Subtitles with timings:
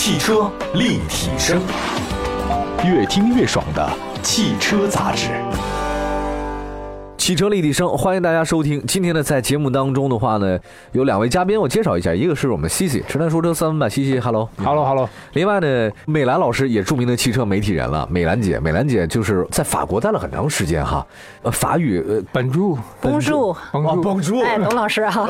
[0.00, 1.60] 汽车立体声，
[2.84, 3.90] 越听越爽的
[4.22, 5.47] 汽车杂志。
[7.28, 8.82] 汽车立体声，欢迎大家收听。
[8.86, 10.58] 今天呢，在节目当中的话呢，
[10.92, 14.48] 有两位嘉宾，我介绍一下，一个是我们西西，直男说车三分半，西西，Hello。
[14.56, 21.06] Hello，Hello，另外呢，美兰老师也著名的汽车媒体人了，美兰姐，美兰姐就是在法国待了很长时间哈，
[21.42, 25.28] 呃，法语呃本住，绷住，绷住，绷住，哎，董老师啊，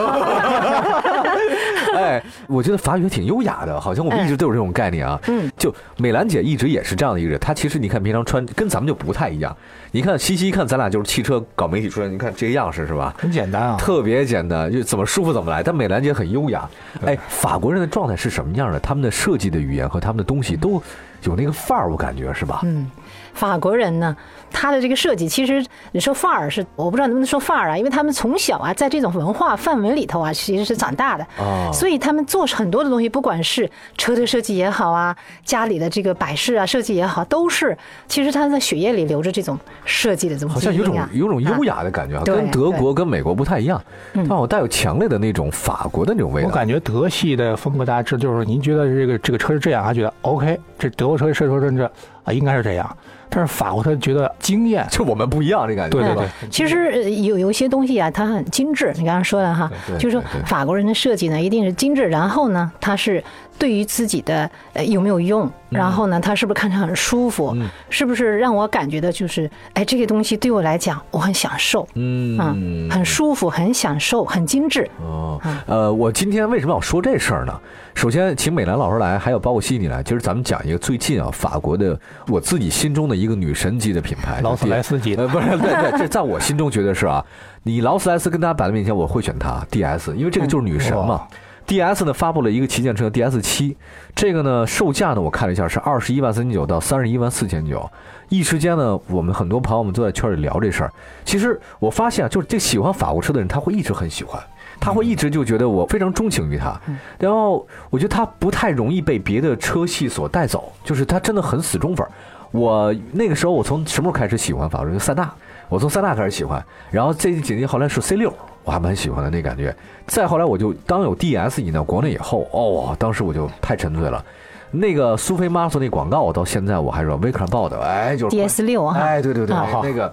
[1.96, 5.18] 哎，我觉得法语挺优雅的，好像我们一直都有这种概念啊。
[5.26, 9.56] 嗯，就美兰姐一直也是这样的一个人，她其实你看平常穿跟咱们就不太一样。
[9.90, 13.14] 你看西西一看咱俩就是汽车搞媒体出身，你看这个样式是吧？
[13.18, 15.62] 很简单啊，特别简单，就怎么舒服怎么来。
[15.62, 16.68] 但美兰姐很优雅。
[17.04, 18.78] 哎，法国人的状态是什么样的？
[18.80, 20.82] 他们的设计的语言和他们的东西都
[21.22, 22.60] 有那个范儿，我感觉是吧？
[22.64, 22.90] 嗯，
[23.34, 24.16] 法国人呢，
[24.50, 43.82] 他的这个设计，其实你说范儿是，我不知道能不能说范儿啊，因为他们从小啊，在这种文化范围里头啊，其实是长大的，哦所以他们做很多的东西，不管是车的设计也好啊，家里的这个摆饰啊设计也好，都是其实他在血液里流着这种设计的这种好像有种有种优雅的感觉跟德国、跟美国不太一样，
[44.14, 44.26] 嗯。
[44.28, 46.48] 但我带有强烈的那种法国的那种味道。
[46.48, 51.90] 我感觉德系的风格大家知道，就是您觉得这个这个车是这样，他觉得 OK，这德国车设计成这
[52.24, 52.96] 啊应该是这样，
[53.28, 58.92] 但是法国他觉得惊艳，就我们不一样，这感觉对对对嗯，其实呃有有一些东西啊，它很精致。
[58.96, 63.22] 你刚刚说了哈就是说法国人的设计呢，一定是精致，然后呢，它是
[63.58, 74.88] 对于自己的呃有没有用，然后呢，它是不是看着很舒服，嗯是不是让我感觉的就是，哎，这个东西对我来讲我很享受，嗯嗯，很舒服，很享受，很精致。
[75.00, 77.60] 哦，呃，我今天为什么要说这事儿呢？
[77.94, 80.02] 首先，请美兰老师来，还有包括悉尼来。
[80.04, 81.98] 其实咱们讲一个最近啊，法国的
[82.28, 87.24] 我自己心中的一个女神级的品牌，劳斯莱斯级的呃，不是，对对，这在我心中觉得是啊。
[87.64, 91.28] 你劳斯莱斯跟大家摆在面前，我会选它 DS，因为这个就是女神嘛哇。
[91.68, 93.76] DS 呢发布了一个旗舰车 DS 七，
[94.14, 97.88] 这个呢售价呢我看了一下是二十一万三千九到三十一万四千九，
[98.30, 100.92] 一时间呢我们很多朋友们都在圈里聊这事儿。
[101.26, 104.42] 其实我发现啊，就是这喜欢法国车的人，他会一直很喜欢，
[104.80, 106.74] 他会一直就觉得我非常钟情于它。
[107.18, 112.10] 然后我觉得它不太容易被别的车系所带走，就是它真的很死忠粉儿。
[112.50, 114.98] 我那个时候我从什么时候开始喜欢法国车？
[114.98, 115.30] 塞纳，
[115.68, 118.32] 我从塞纳开始喜欢，然后这紧接后来是 C 六，
[118.68, 119.74] 我还蛮喜欢的那感觉。
[120.06, 124.22] 再后来我就当有 DS 引到国内以后，哦，当时我就太沉醉了。
[124.70, 130.12] 那个苏菲玛索那广告，我到现在我还是威克尔报的，哎，就是 DS 六啊，哎，对对对，啊那个，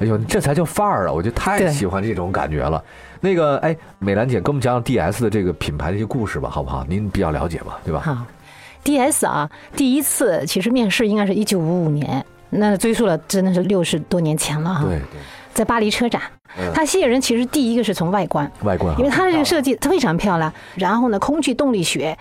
[0.00, 1.12] 哎呦，这才叫范儿啊！
[1.12, 2.84] 我就太喜欢这种感觉了。
[3.20, 6.84] 那个，哎，美兰姐，给我们讲讲 DS 的这个品牌的一些故事吧，好不好？
[6.86, 8.00] 您比较了解嘛，对吧？
[8.00, 8.18] 好
[8.84, 14.84] ，DS 啊，第一次其实面试应该是一九五五年，那追溯了真的是六十多年前了哈。
[14.84, 15.20] 对对，
[15.54, 16.20] 在巴黎车展
[16.58, 22.16] 嗯，它吸引人其实第一个是从外观，外观，因为它的这个设计它非常漂亮，然后呢，空气动力学。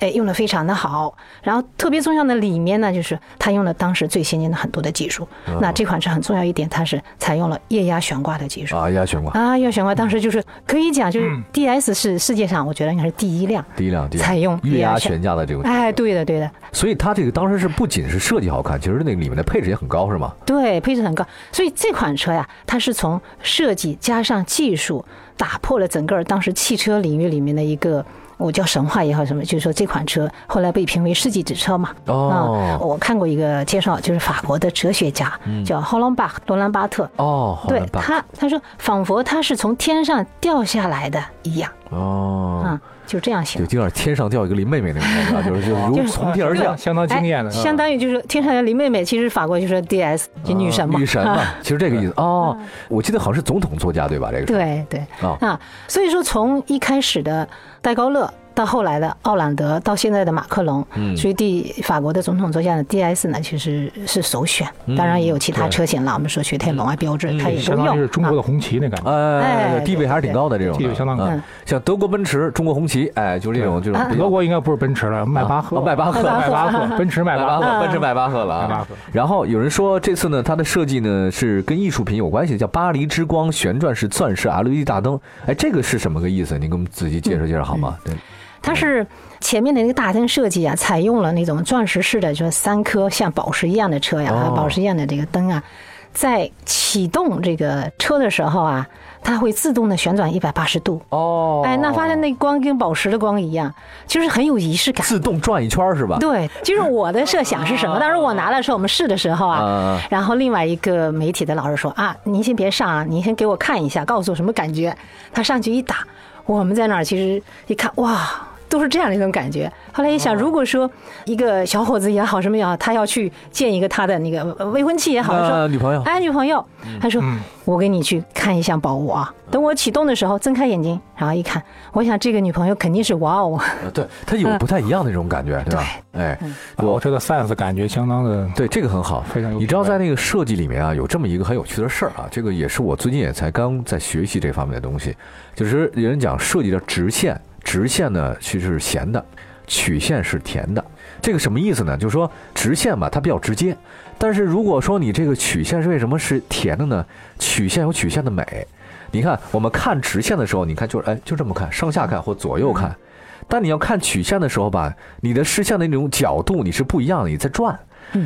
[0.00, 5.28] 哎，用的非常的好，然后特别重要的里面呢，就是它用了当时最先进的很多的技术。
[5.60, 8.74] 那这款车很重要一点，它是采用了液压悬挂的技术。
[8.76, 13.62] 啊，液压悬挂，啊，液压悬挂当时就是可以讲，就是嗯 DS 是世界上我觉得应该是第一辆。
[13.76, 20.32] 第一辆第一辆采用液压悬悬架的这个，哎，对的，对的，所以它这个当时是不仅是设计好看，其实那个里面的配置也很高，是吗？
[20.46, 21.22] 对，配置很高，
[21.52, 25.04] 所以这款车呀，它是从设计加上技术，
[25.36, 28.02] 打破了整个当时汽车领域里面的一个。
[28.40, 31.90] 我叫神话也好什么，就是说这款车后来被评为世纪之车嘛。
[32.06, 32.28] 哦。
[32.28, 42.62] 啊，我看过一个介绍，就是法国的哲学家叫霍伦巴罗兰巴特，哦，对他他说仿佛他是从天上掉下来的一样，哦。
[42.64, 42.80] 啊，，
[43.10, 43.84] 就这样行就容。
[43.84, 52.56] 有点天上掉一个林妹妹那种感觉啊， 就是就是如从天而降，相当惊艳的，哎相当于就是天上的林妹妹，其实法国就是 DS 就女神嘛，女神嘛啊， 其实这个意思哦。
[52.88, 54.30] 我记得好像是总统作家对吧？
[54.32, 57.48] 这个对对啊啊，所以说从一开始的
[57.82, 64.68] 戴高乐到后来的奥朗德，到现在的马克龙，嗯所以第法国的总统座驾的 DS 呢，其实是首选。
[64.94, 68.42] 当然也有其他车型了，我们说雪铁龙啊、标志，它也都相当于用是中国的啊。
[68.42, 69.10] 红旗那感觉。
[69.10, 78.86] 哎，哎地位还是挺高的这种的，地位相当高嗯像德国奔驰、中国红旗，哎，就这种这种啊比较德国应该不是奔驰了，迈巴赫，啊迈巴赫迈 巴赫，奔驰迈巴赫，奔驰迈巴赫了啊。
[79.10, 85.18] 然后有人说这次呢，它的设计呢是跟艺术品有关系，叫巴黎之光旋转式钻石 LED 大灯。
[85.46, 86.58] 哎，这个是什么个意思？
[86.58, 87.96] 您给我们仔细介绍介绍好吗？
[88.04, 88.14] 对，
[88.62, 89.06] 它是
[89.40, 95.62] 前面的那个大灯设计啊，采用了那种钻石式的，就是三颗像宝石一样的车呀，宝石一样的这个灯啊，
[96.12, 98.86] 在启动这个车的时候啊，
[99.22, 101.00] 它会自动的旋转一百八十度。
[101.08, 103.72] 哦，哎，那发现那光跟宝石的光一样，
[104.06, 105.06] 就是很有仪式感。
[105.06, 106.18] 自动转一圈儿是吧？
[106.18, 107.98] 对，就是我的设想是什么？
[107.98, 114.94] 当时我拿的时候，我们试的时候啊啊，然后另外一个媒体的老师说啊，您先别上啊，您先给我看一下，告诉我什么感觉。
[115.32, 115.96] 他上去一打，
[116.44, 118.18] 我们在那儿其实一看，哇，
[118.70, 119.70] 都是这样的一种感觉。
[119.92, 120.90] 后来一想，如果说
[121.26, 126.64] 一个小伙子也好，什么也好，他要去见一个他的那个呃未婚妻也好，他说女朋友，哎，女朋友，
[127.00, 127.22] 他说、
[127.64, 129.34] 我给你去看一下宝物啊。
[129.50, 131.60] 等我启动的时候，睁开眼睛，然后一看，
[131.92, 135.84] 我想这个女朋友肯定是哇哦，呃对，他有不太一样的那种感觉，对吧？
[136.12, 136.38] 哎，
[136.76, 145.16] 我这个 sense 感觉相当的对，这个很好，非常有你知道，在那个设计里面啊，有这么一个很有趣的事儿啊，这个也是我最近也才刚在学习这方面的东西，
[145.56, 149.24] 就是有人讲设计的直线，直线呢其实是咸的，
[149.66, 150.84] 曲线是甜的。
[151.22, 151.96] 这个什么意思呢？
[151.96, 153.76] 就是说直线嘛，它比较直接，
[154.16, 157.04] 但是如果说你这个曲线是为什么是甜的呢？
[157.38, 158.66] 曲线有曲线的美。
[159.10, 162.94] 你看，我们看直线的时候，你看就是哎，就这么看，上下看或左右看。
[163.48, 167.78] 但你要看曲线的时候吧，你的视线的那种角度你是不一样的，你在转。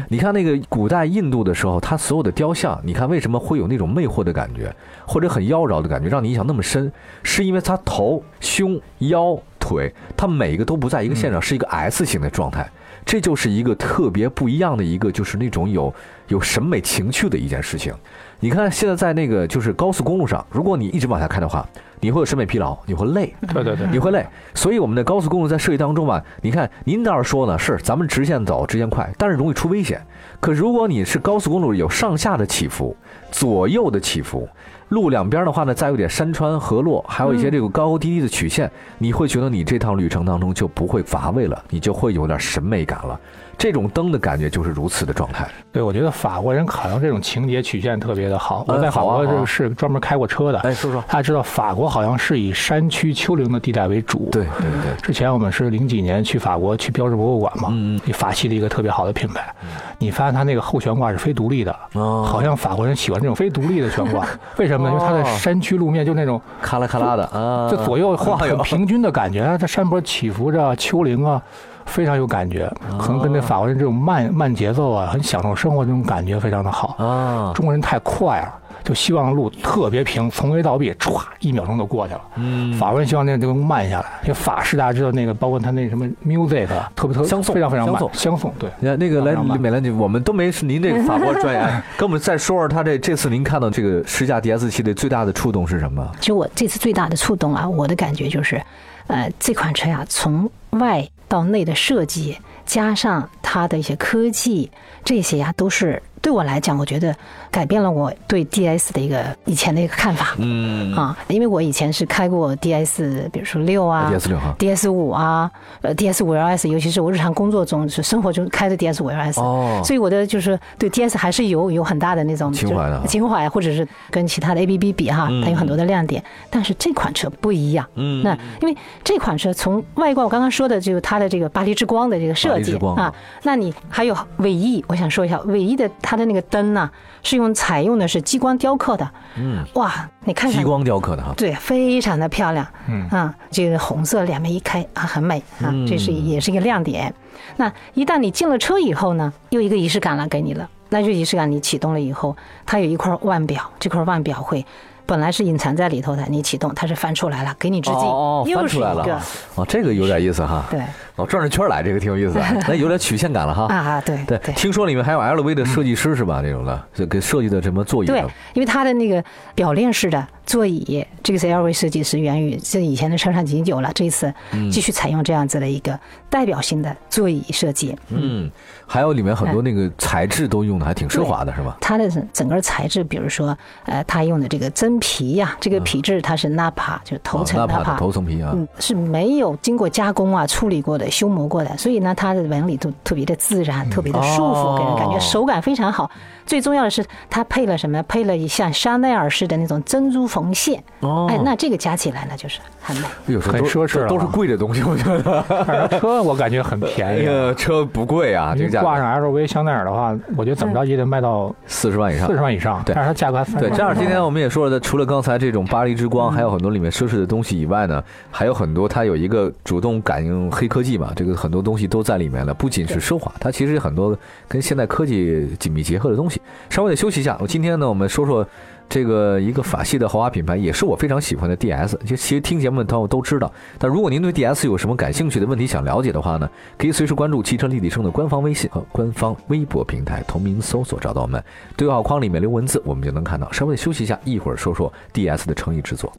[0.08, 4.74] 你看那个古代印度的时候，它所有的雕像，你看为什么会有那种魅惑的感觉，
[5.06, 6.90] 或者很妖娆的感觉，让你印象那么深，
[7.22, 12.68] 是因为它头、胸、腰、腿，它每一个都不在一个线上，是一个 S 型的状态。
[13.06, 15.94] 这就是一个特别不一样的一个，就是那种有
[16.28, 17.92] 有审美情趣的一件事情。
[18.40, 21.68] 你看现在在那个就是高速公路上，如果你一直往下开的话，
[22.04, 23.34] 你会有审美疲劳，你会累。
[23.48, 24.26] 对对对，你会累。
[24.52, 29.98] 所以我们的高速公路在设计当中吧，你看您倒是说呢，是咱们直线走，直线快，但是容易出危险。
[30.38, 32.94] 可如果你是高速公路有上下的起伏，
[33.32, 34.46] 左右的起伏，
[34.90, 43.18] 路两边的话呢，再有点山川河洛，还有一些这个高高低低的曲线，你会觉得你这趟旅程当中就不会乏味了，你就会有点审美感了。
[43.58, 45.46] 这种灯的感觉就是如此的状态。
[45.72, 48.64] 对，我觉得法国人考量这种情节曲线特别的好。
[48.68, 51.02] 嗯我在法国这个是专门开过车的，哎，说说。
[51.06, 54.28] 大家知道法国好像是以山区丘陵的地带为主。
[54.32, 59.54] 对对对，之前我们是零几年去法国去标志博物馆嘛，嗯法系的一个特别好的品牌。
[59.98, 64.26] 你发现它那个后悬挂是非独立的，哦好像法国人喜欢这种非独立的悬挂，
[64.58, 64.94] 为什么呢？
[64.94, 71.40] 因为它的哦山区路面就那种咔啦咔啦的啊，这左右晃很平均的感觉，这山坡起伏着，丘陵啊，
[71.86, 72.70] 非常有感觉。
[72.98, 76.94] 可能跟那法国人这种慢慢节奏啊，很享受生活这种感觉非常的好。
[76.98, 82.20] 啊，中国人太快了，就希望路特别平，从 A 到 B，歘，一秒钟就过去了。
[82.36, 88.70] 嗯，法国人希望那个慢下来，因为法式大家知道那个，包括他那什么 music，啊特别特别相送非常非常慢相，送相送对。
[88.78, 96.06] 你看那个来美兰姐，我们都没是您这个法国专业，哎 跟我们再说说他这这次您看到这个试驾 DS 系列最大的触动是什么？
[96.20, 98.60] 其实我这次最大的触动啊，我的感觉就是，
[99.06, 104.70] 呃，这款车呀、从外到内的设计，加上它的一些科技，
[105.04, 107.14] 这些呀、都是对我来讲，我觉得
[107.50, 110.34] 改变了我对 DS 的一个以前的一个看法。
[110.38, 110.94] 嗯。
[110.94, 115.50] 啊，因为我以前是开过 DS，比如说六啊 DS 六哈，DS 五啊，
[115.82, 119.82] 呃，DS 五 LS，尤其是我日常工作中是生活中开的 DS 五 LS，、哦。
[119.84, 127.86] 所以我的就是对 DS 还是有有很大的那种情怀的情怀，或者是跟其他的 ABB 比哈，嗯它有很多的亮点，但是这款车不一样。
[127.96, 128.22] 嗯。
[128.22, 128.32] 那
[128.62, 133.12] 因为这款车从外观，我刚刚说的就是它的这个巴黎之光的这个设计啊，
[133.42, 136.90] 那你还有尾翼，我想说一下，尾翼的它的那个灯呢、
[137.22, 140.58] 是用采用的是激光雕刻的，嗯，哇，你看看。
[140.58, 143.08] 激光雕刻的哈，对，非常的漂亮，嗯。
[143.10, 145.86] 啊，这个红色两面一开啊，很美啊，嗯。
[145.86, 147.12] 这是也是一个亮点。
[147.56, 154.64] 那一旦你进了车以后呢，又一个仪式感了给你了，那就仪式感，你启动了以后，它有一块腕表，这块腕表会。
[155.06, 159.20] 本来是隐藏在里头的，你启动它是翻出来了，给你致敬，哦哦，又是一翻出来了个，
[159.56, 160.80] 哦，这个有点意思哈，对
[161.16, 163.66] 哦，转着圈来，这个挺有意思的， 那有点曲线感了哈。
[163.72, 166.42] 啊，对对，对听说里面还有 LV 的设计师是吧？
[166.42, 168.18] 这种的，这给设计的什么座椅对？，
[168.54, 169.22] 因为它的那个
[169.54, 177.96] 表链式的座椅，这个是 LV 设计师源于这以前的车上已经有了，这次嗯继续采用这样子的一个代表性的座椅设计。
[178.08, 178.50] 嗯，
[178.84, 181.76] 还有里面很多那个材质都用的还挺奢华的，是吧？
[181.80, 196.10] 它的整个材质，比如说，呃，它用的这个真皮呀、这个皮质它是 Napa，就是头层哦 Napa 的 Napa，头层皮啊，嗯，是没有经过加工啊、处理过的、修磨过的，所以呢，它的纹理都特别的自然，特别的舒服，给人感觉哦手感非常好。
[196.46, 198.02] 最重要的是，它配了什么？
[198.04, 203.02] 配了一像香奈儿式的那种珍珠缝线，哦哎，那这个加起来呢，就是很美。
[203.02, 205.88] 很有时候都奢侈了都是贵的东西，我觉得。
[205.98, 207.46] 车我感觉很哎便宜啊。
[207.48, 212.34] 呀，车不贵啊，这个价挂上 LV 香奈儿的话，我觉得怎么着也得卖到四十万以上四。
[212.34, 213.78] 十万以上，对但是它价格还三对，万。
[213.78, 226.33] 这样今天我们也说了，除了刚才这种巴黎之光，还有很多里面奢侈的东西以外呢，还有很多它有一个主动感应黑科技嘛，这个很多东西都在里面了，不仅是奢华，它其实很多跟现代科技紧密结合的东西。
[226.70, 228.46] 稍微的休息一下，我今天呢，我们说说。
[228.86, 231.96] 这个一个法系的豪华品牌，也是我非常喜欢的 DS。
[232.04, 241.42] 就其实听节目的朋友都知道，但如果您对 DS 有什么感兴趣的问题想了解的话呢，可以随时关注汽车立体声的官方微信和官方微博平台，同名搜索找到我们。
[241.78, 243.50] 对话框里面留文字，我们就能看到。
[243.50, 246.12] 稍微的休息一下，一会儿说说 DS 的诚意之作。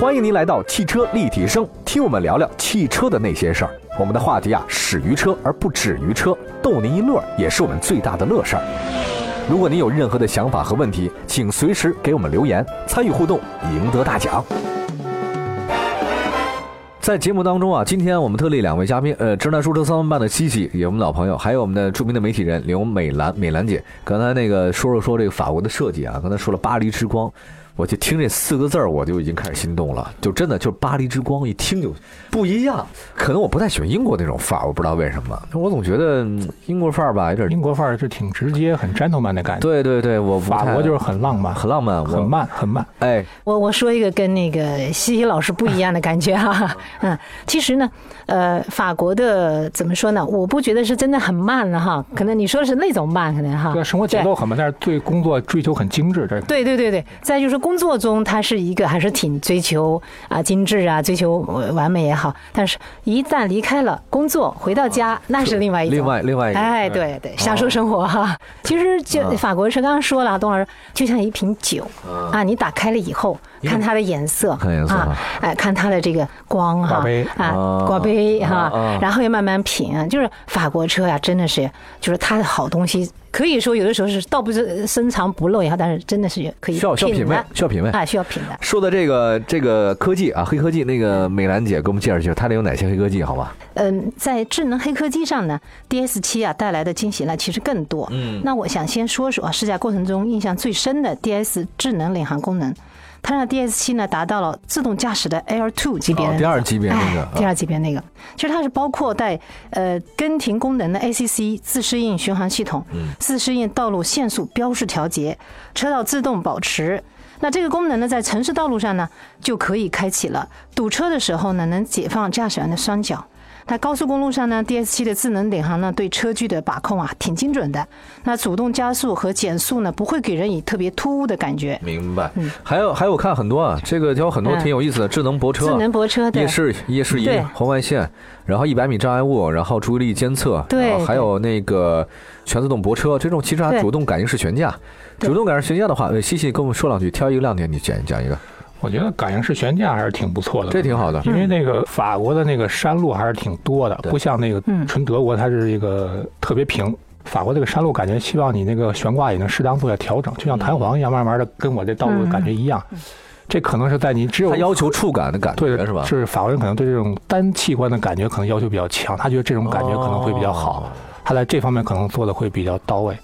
[0.00, 3.70] 欢迎您来到汽车立体声，听我们聊聊汽车的那些事儿。
[3.98, 8.62] 我们的话题啊，始于车而不止于车，逗您一乐也是我们最大的乐事儿。
[9.46, 13.38] 如果您有任何的想法和问题，请随时给我们留言，参与互动，
[13.74, 14.42] 赢得大奖。
[16.98, 23.84] 在节目当中啊，今天我们特例两位嘉宾，呃，直男说车三万半的西西，也我们老朋友，还有我们的著名的媒体人刘美兰，美兰姐。
[24.02, 27.30] 刚才那个说了说这个法国的设计啊，刚才说了巴黎之光。
[27.80, 30.12] 我就听这四个字儿，我就已经开始心动了。
[30.20, 31.94] 就真的就是巴黎之光，一听就
[32.30, 32.86] 不一样。
[33.16, 35.42] 可能我不太喜欢英国那种范儿，我不知道为什么。
[35.54, 36.26] 我总觉得
[36.66, 39.62] 英国范儿吧，有点英国范儿是挺直接、很 gentleman 的感觉。
[39.66, 42.86] 对对对，我法国就是很浪漫，很浪漫，很慢，很慢。
[42.98, 46.76] 哎，我我说一个跟那个西西老师不一样的感觉哈。
[47.00, 47.90] 嗯，其实呢，
[48.26, 50.22] 呃，法国的怎么说呢？
[50.26, 52.04] 我不觉得是真的很慢了哈。
[52.14, 53.72] 可能你说的是那种慢，可能哈。
[53.72, 56.26] 对，生活节奏很慢，但是对工作追求很精致。
[56.28, 57.02] 这对对对对。
[57.22, 58.42] 再就是工作中他。
[58.50, 61.36] 是一个还是挺追求啊精致啊，追求
[61.72, 68.36] 完美也好，但是一旦离开了工作，回到家那是另外一种，另外另外一哎，对对，享受生活哈。
[68.64, 71.86] 其实就法国车刚刚说了，董老师就像一瓶酒
[72.32, 77.04] 啊，你打开了以后，看它的颜色，看颜色啊，哎，看它的这个光哈
[77.36, 83.08] 啊，挂杯哈，然后又慢慢品，就是法国车呀，真的是就是它的好东西。
[83.30, 88.58] 可以说有的时候是倒不是深藏不露也好，但是真的是可以需要需要品味，需要品味啊，需要品的。
[88.60, 93.54] 说的这个这个科技啊，黑科技，那个美兰姐给我们介绍介绍，它里有哪些黑科技，好吧？
[93.74, 95.58] 嗯，在智能黑科技上呢
[95.88, 98.08] ，DS 七啊带来的惊喜呢其实更多。
[98.10, 102.74] 嗯，那我想先说说啊试驾过程中印象最深的 DS 智能领航功能。
[103.22, 108.02] 它让 DS 七呢达到了自动驾驶的 L two 级别的第二级别那个，第二级别那个，
[108.36, 109.38] 其实它是包括带
[109.70, 112.84] 呃跟停功能的 ACC 自适应巡航系统，
[113.18, 115.38] 自适应道路限速标识调节，
[115.74, 117.02] 车道自动保持。
[117.40, 119.08] 那这个功能呢，在城市道路上呢
[119.40, 123.26] 就可以开启了，堵车的时候呢能解放驾驶员的双脚。
[123.66, 127.86] 在高速公路上呢，DS 七的智能领航呢，对车距的把控啊，挺精准的。
[128.24, 131.78] 那主动加速和减速呢，不会给人以特别突兀的感觉。
[131.82, 132.30] 明白。
[132.34, 132.50] 嗯。
[132.64, 135.66] 还有还有，看很多啊，这个有很多挺有意思的智能泊车。
[135.66, 136.28] 智能泊车。
[136.30, 138.10] 夜视夜视仪、红外线，
[138.44, 140.64] 然后一百米障碍物，然后注意力监测。
[140.68, 140.98] 对。
[141.04, 142.06] 还有那个
[142.44, 144.74] 全自动泊车，这种其实还主动感应式悬架。
[145.18, 148.36] 主动感应悬架的话，西西跟我们说两句，挑一个亮点，你讲讲一个。
[148.80, 151.22] 我觉得感应式悬架还是挺不错的，这挺好的。
[151.24, 156.94] 因为那个法国的那个山路还是挺多的，不像那个纯德国，它是一个特别平。
[157.24, 162.82] 法国这个山路感觉希望你那个悬挂也能适当做下调整，就像弹簧一样，慢慢的跟我这道路感觉一样。
[163.46, 166.04] 这可能是在你只有他要求触感的感觉是吧？
[166.04, 170.90] 是法国人可能对这种单器官的感觉可能要求比较强，他觉得这种感觉可能会比较好，
[171.22, 173.14] 他在这方面可能做的会比较到位。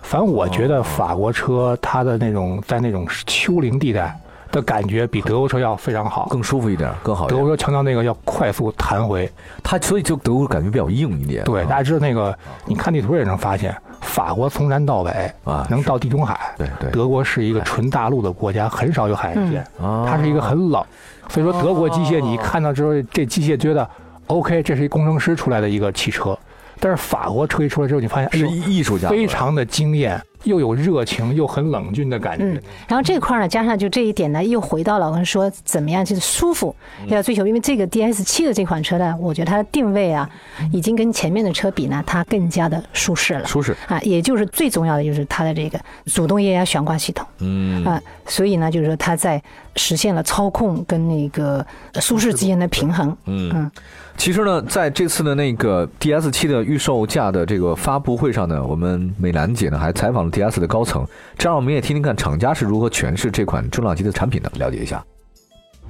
[0.00, 4.18] 反正我觉得法国车它的那种在那种丘陵地带。
[4.52, 7.26] 的感觉比德国车要非常好，更舒服一点，更好。
[7.26, 9.28] 德国车强调那个要快速弹回，
[9.64, 11.42] 它所以就德国感觉比较硬一点。
[11.44, 16.38] 对，大家知道那个，你看地图也能发现，法国从南到北啊，能到地中海。
[16.58, 16.90] 对对。
[16.90, 20.84] 德国是一个纯大陆的国家，很少有海岸线，它是一个很冷，
[21.28, 23.88] 所以说德国机械你看到之后，这机械觉得
[24.26, 26.38] OK，这是一工程师出来的一个汽车，
[26.78, 30.20] 但是法国车一出来之后，你发现是艺术家，非常的惊艳。
[30.44, 32.44] 又有热情又很冷峻的感觉。
[32.44, 36.74] 嗯，然后这块呢，加上就这一点呢，又回到了我们说怎么样就是舒服
[37.08, 40.28] 要追求，因为这个 DS 七的这款车呢，我觉得它的定位啊，
[40.72, 43.46] 已经跟前面的车比呢，它更加的舒适了。
[43.46, 47.26] 舒适啊，也就是最重要的就是它的这个主动液压悬挂系统。
[47.38, 49.42] 嗯啊，所以呢，就是说它在
[49.76, 51.64] 实现了操控跟那个
[52.00, 53.16] 舒适之间的平衡。
[53.26, 53.70] 嗯嗯。
[54.14, 61.06] 其实呢，在这次的那个 DS 七的预售价的这个发布会上呢，我们美兰姐呢还采访了 DS 的高层，
[61.38, 65.04] 这样我们也听听看厂家是如何诠释这款中量级的产品的，了解一下。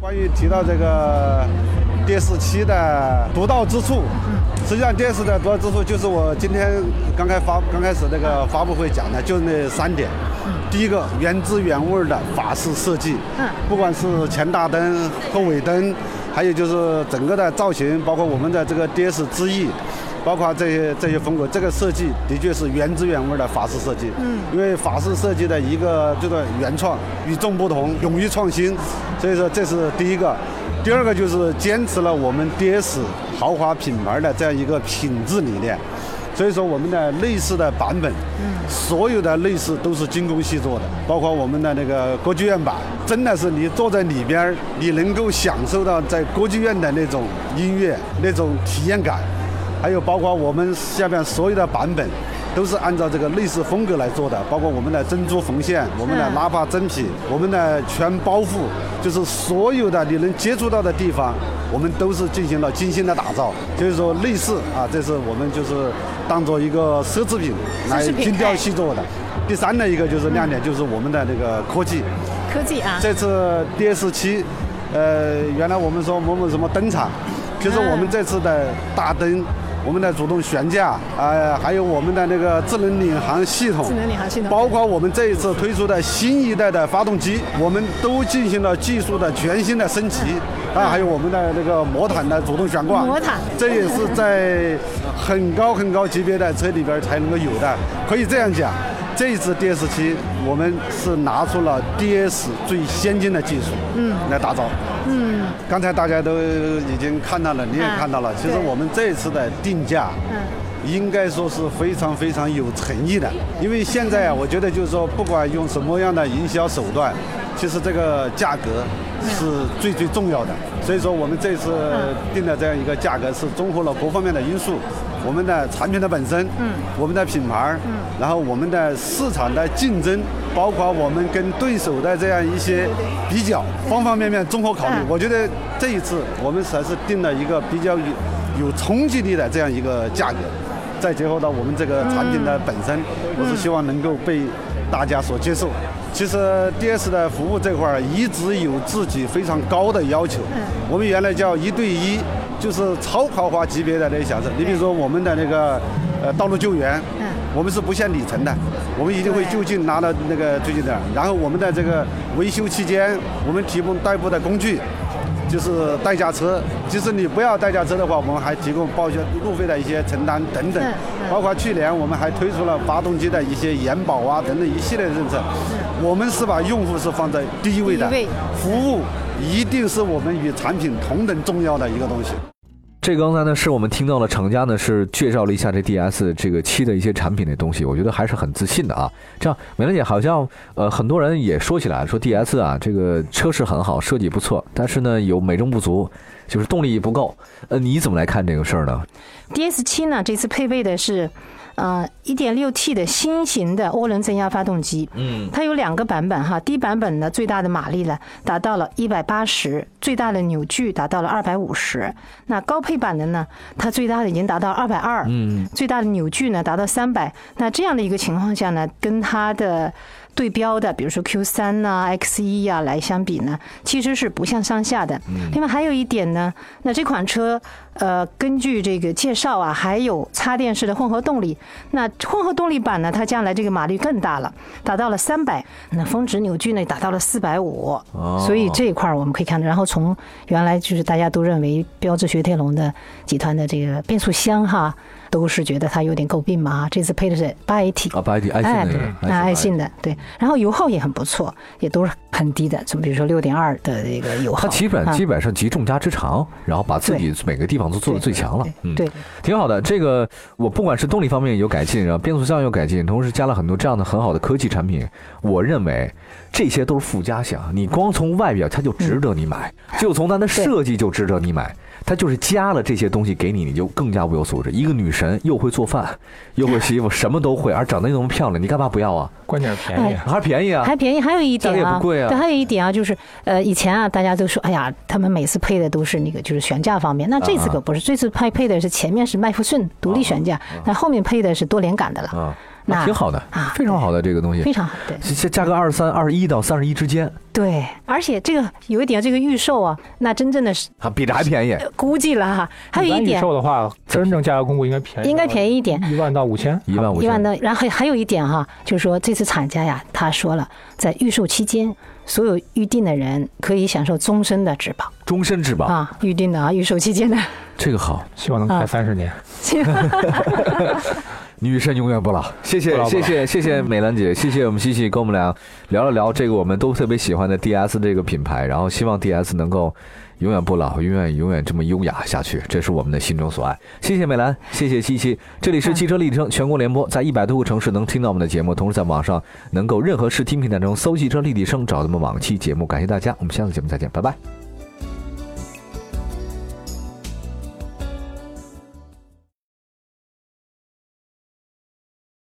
[0.00, 1.46] 关于提到这个
[2.06, 4.02] DS 七的独到之处，
[4.66, 6.82] 实际上 DS 的独到之处就是我今天
[7.16, 10.11] 刚开发刚开始那个发布会讲的，就那三点。
[10.70, 13.14] 第一个原汁原味的法式设计，
[13.68, 15.94] 不管是前大灯、后尾灯。
[16.34, 19.68] 还有就是整个的造型，包括我们的这个 DS 之翼，
[20.24, 24.10] 包括这些这些风格，这个设计的确是原汁原味的法式设计。
[24.20, 24.38] 嗯。
[24.52, 28.76] 因为法式设计的一个这个原创、与众不同、勇于创新，
[29.20, 30.36] 所以说这是第一个。
[30.84, 32.98] 第二个就是坚持了我们 DS
[33.38, 35.78] 豪华品牌的这样一个品质理念。
[36.34, 38.10] 所以说我们的内饰的版本，
[38.40, 42.74] 嗯所有的内饰都是精工细作的，包括我们的那个歌剧院版，
[43.06, 47.24] 真的是你坐在里边，你能够享受到在歌剧院的那种
[47.56, 49.20] 音乐、那种体验感，
[49.82, 52.08] 还有包括我们下面所有的版本，
[52.54, 58.62] 都是按照这个内饰风格来做的，包括我们的珍珠缝线、我们的嗯拉帕真皮、我们的全包覆，
[59.02, 61.34] 就是所有的你能接触到的地方，
[61.72, 63.52] 我们都是进行了精心的打造。
[63.76, 65.90] 就是说内饰啊，这是我们就是
[66.28, 67.52] 当做一个奢侈品
[67.90, 69.02] 来精雕哎细做的。
[69.48, 72.02] 第三的一个就是亮点，就是我们的那个科技。
[72.54, 74.44] 科技啊，这次 DS 七，
[74.94, 77.10] 呃，原来我们说某某什么灯厂，
[77.58, 79.42] 就是我们这次的大灯，
[79.84, 90.20] 我们的主动悬架，呃，还有我们的那个智能领航系统，智能领航系统包括我们这一次推出的新一代的发动机，我们都进行了技术的全新的升级。
[90.74, 94.74] 啊，还有我们的那个魔毯的主动悬挂，魔毯这也是在
[95.14, 97.76] 很高很高级别的车里边才能够有的。
[98.08, 98.72] 可以这样讲，
[99.14, 100.16] 这一次 DS 七
[100.47, 104.64] 我们是拿出了 DS 最先进的技术，嗯，来打造。
[105.07, 108.33] 嗯刚才大家都已经看到了，你也啊看到了。
[108.35, 110.37] 其实我们这一次的定价，嗯
[110.85, 113.31] 应该说是非常非常有诚意的。
[113.61, 117.14] 因为现在啊，我觉得就是说，不管用什么样的营销手段，
[117.57, 118.83] 其实这个价格
[119.28, 119.47] 是
[119.81, 120.50] 最最重要的。
[120.84, 121.70] 所以说，我们这次
[122.34, 124.74] 定的这样一个价格是综合了各方面的因素，
[125.24, 130.20] 我们的产品的本身，嗯，我们的品牌，嗯，然后我们的市场的竞争，
[130.56, 132.88] 包括我们跟对手的这样一些
[133.30, 135.06] 比较，方方面面综合考虑嗯。
[135.08, 135.48] 我觉得
[135.78, 138.04] 这一次我们才是定了一个比较有
[138.60, 140.38] 有冲击力的这样一个价格，
[140.98, 142.98] 再结合到我们这个产品的本身，
[143.38, 144.42] 我是希望能够被
[144.90, 145.68] 大家所接受。
[146.12, 146.37] 其实
[146.78, 150.40] DS 的服务这块儿一直有自己非常高的要求，
[150.90, 152.21] 我们原来叫一对一，
[152.61, 154.50] 就是超豪华级别的那些享受。
[154.59, 155.81] 你比如说我们的那个
[156.23, 157.00] 呃道路救援，
[157.54, 158.54] 我们是不限里程的，
[158.99, 160.95] 我们一定会就近拿到那个最近的。
[161.14, 164.78] 然后我们的这个维修期间，我们提供代步的工具。
[165.52, 170.82] 就是代驾车，即使你不要代驾车的话，我们还提供报销路费的一些承担等等
[171.30, 175.42] 包括去年我们还推出了发动机的一些延保啊等等一系列的政策。
[176.02, 178.11] 我们是把用户是放在第一位的
[178.56, 179.02] 服务
[179.38, 182.32] 一定是我们与产品同等重要的一个东西。
[183.02, 189.11] 这刚才呢，是我们听到了厂家呢是介绍了一下这 DS 这个七的一些产品的东西，我觉得还是很自信的啊。
[189.40, 196.09] 这样，美兰姐好像呃很多人也说起来 说 DS 啊这个车是很好，设计不错，但是呢有美中不足，
[196.46, 197.37] 就是动力不够。
[197.70, 199.03] 呃，你怎么来看这个事儿呢
[199.53, 201.29] ？DS 七呢，这次配备的是，
[201.74, 205.08] 呃，1.6T 的新型的涡轮增压发动机。
[205.14, 212.14] 嗯，它有两个版本哈，低版本呢最大的马力呢达到了一百八十最大的扭矩达到了二百五十。
[212.46, 213.46] 那高配版的呢，
[213.78, 217.32] 它最大的已经达到二百二嗯，最大的扭矩呢达到三百。
[217.56, 219.92] 那这样的一个情况下呢，跟它的
[220.35, 225.21] 对标的，比如说 Q 三呐、X 一呀来相比呢，其实是不相上下的。
[225.53, 227.61] 另外还有一点呢，那这款车，
[227.95, 231.57] 呃，根据这个介绍啊，还有插电式的混合动力。
[231.90, 238.01] 那混合动力版呢，它将来这个马力更大了，达到了三百，那峰值扭矩呢达到了四百五。
[238.12, 240.16] 哦所以这一块儿我们可以看到，然后从
[240.49, 242.92] 原来就是大家都认为标致雪铁龙的
[243.27, 244.95] 集团的这个变速箱哈，
[245.33, 248.14] 都是觉得它有点诟病嘛，这次配的是八 AT。
[248.14, 258.66] 啊，八 AT 爱信的，那个对，，那爱信的对，然后油耗也很不错，也都是很低的，从比如说六点二的这个油耗，它基本啊基本上集众家之长，然后把自己每个地方都做的最强了。
[258.83, 259.11] 嗯，对，
[259.42, 259.81] 挺好的。
[259.81, 265.09] 这个我不管是动力方面有改进，然后变速箱有改进，同时加了很多这样的很好的科技产品。
[265.40, 266.12] 我认为
[266.53, 271.75] 这些都是附加项，你光从外表它就值得你买，就从它的设计就值得你买。
[272.04, 274.70] 它就是加了这些东西给你，你就更加物有素质。
[274.70, 276.08] 一个女神又会做饭，
[276.56, 279.30] 又会洗衣服，什么都会，而长得又那么漂亮，你干嘛不要啊？
[279.46, 280.24] 关键是便宜啊。
[280.26, 280.84] 还便宜啊！
[280.84, 281.20] 还便宜。
[281.20, 294.73] 还有一点啊，价格也不贵啊对，还有一点啊，就是呃，以前啊，大家都说，哎呀，他们每次配的都是那个就是悬架方面，那这次可不是，这次配配的是前面是麦弗逊独立悬架，那后面配的是多连杆的了，啊，那那挺好的啊，非常好的这个东西非。
[294.73, 301.73] 常好，对这这价格二十三、二十一到三十一之间，对，而且这个有一点，这个预售啊，那真正的是啊，比这还便宜。
[301.73, 306.81] 呃估计了哈，还有一点预售的话，真正价格公布应该便宜，应该便宜一点，一万到五千。
[306.87, 311.95] 一万五千，一万的，然后还还有一点哈，就是说这次厂家呀，他说了，在预售期间，
[312.27, 317.37] 所有预定的人可以享受终身的质保终身质保，啊，预定的啊，预售期间的。
[317.85, 319.33] 这个好，希望能开啊三十年。
[321.59, 322.45] 女神永远不老。
[322.62, 325.53] 谢谢不老不老谢谢谢谢美兰姐，谢谢我们西西跟我们俩
[325.88, 329.92] 聊了聊这个我们都特别喜欢的 DS 这个品牌，然后希望 DS 能够
[330.38, 333.77] 永远不老，永远永远这么优雅下去，这是我们的心中所爱。
[334.01, 335.37] 谢谢美兰，谢谢西西。
[335.61, 339.42] 这里是汽车立体声全国联播，在一百多个城市能听到我们的节目，同时在网上
[339.73, 342.87] 能够任何视听平台中搜“汽车立体声”找到我们往期节目。
[342.87, 344.62] 感谢大家，我们下次节目再见，拜拜。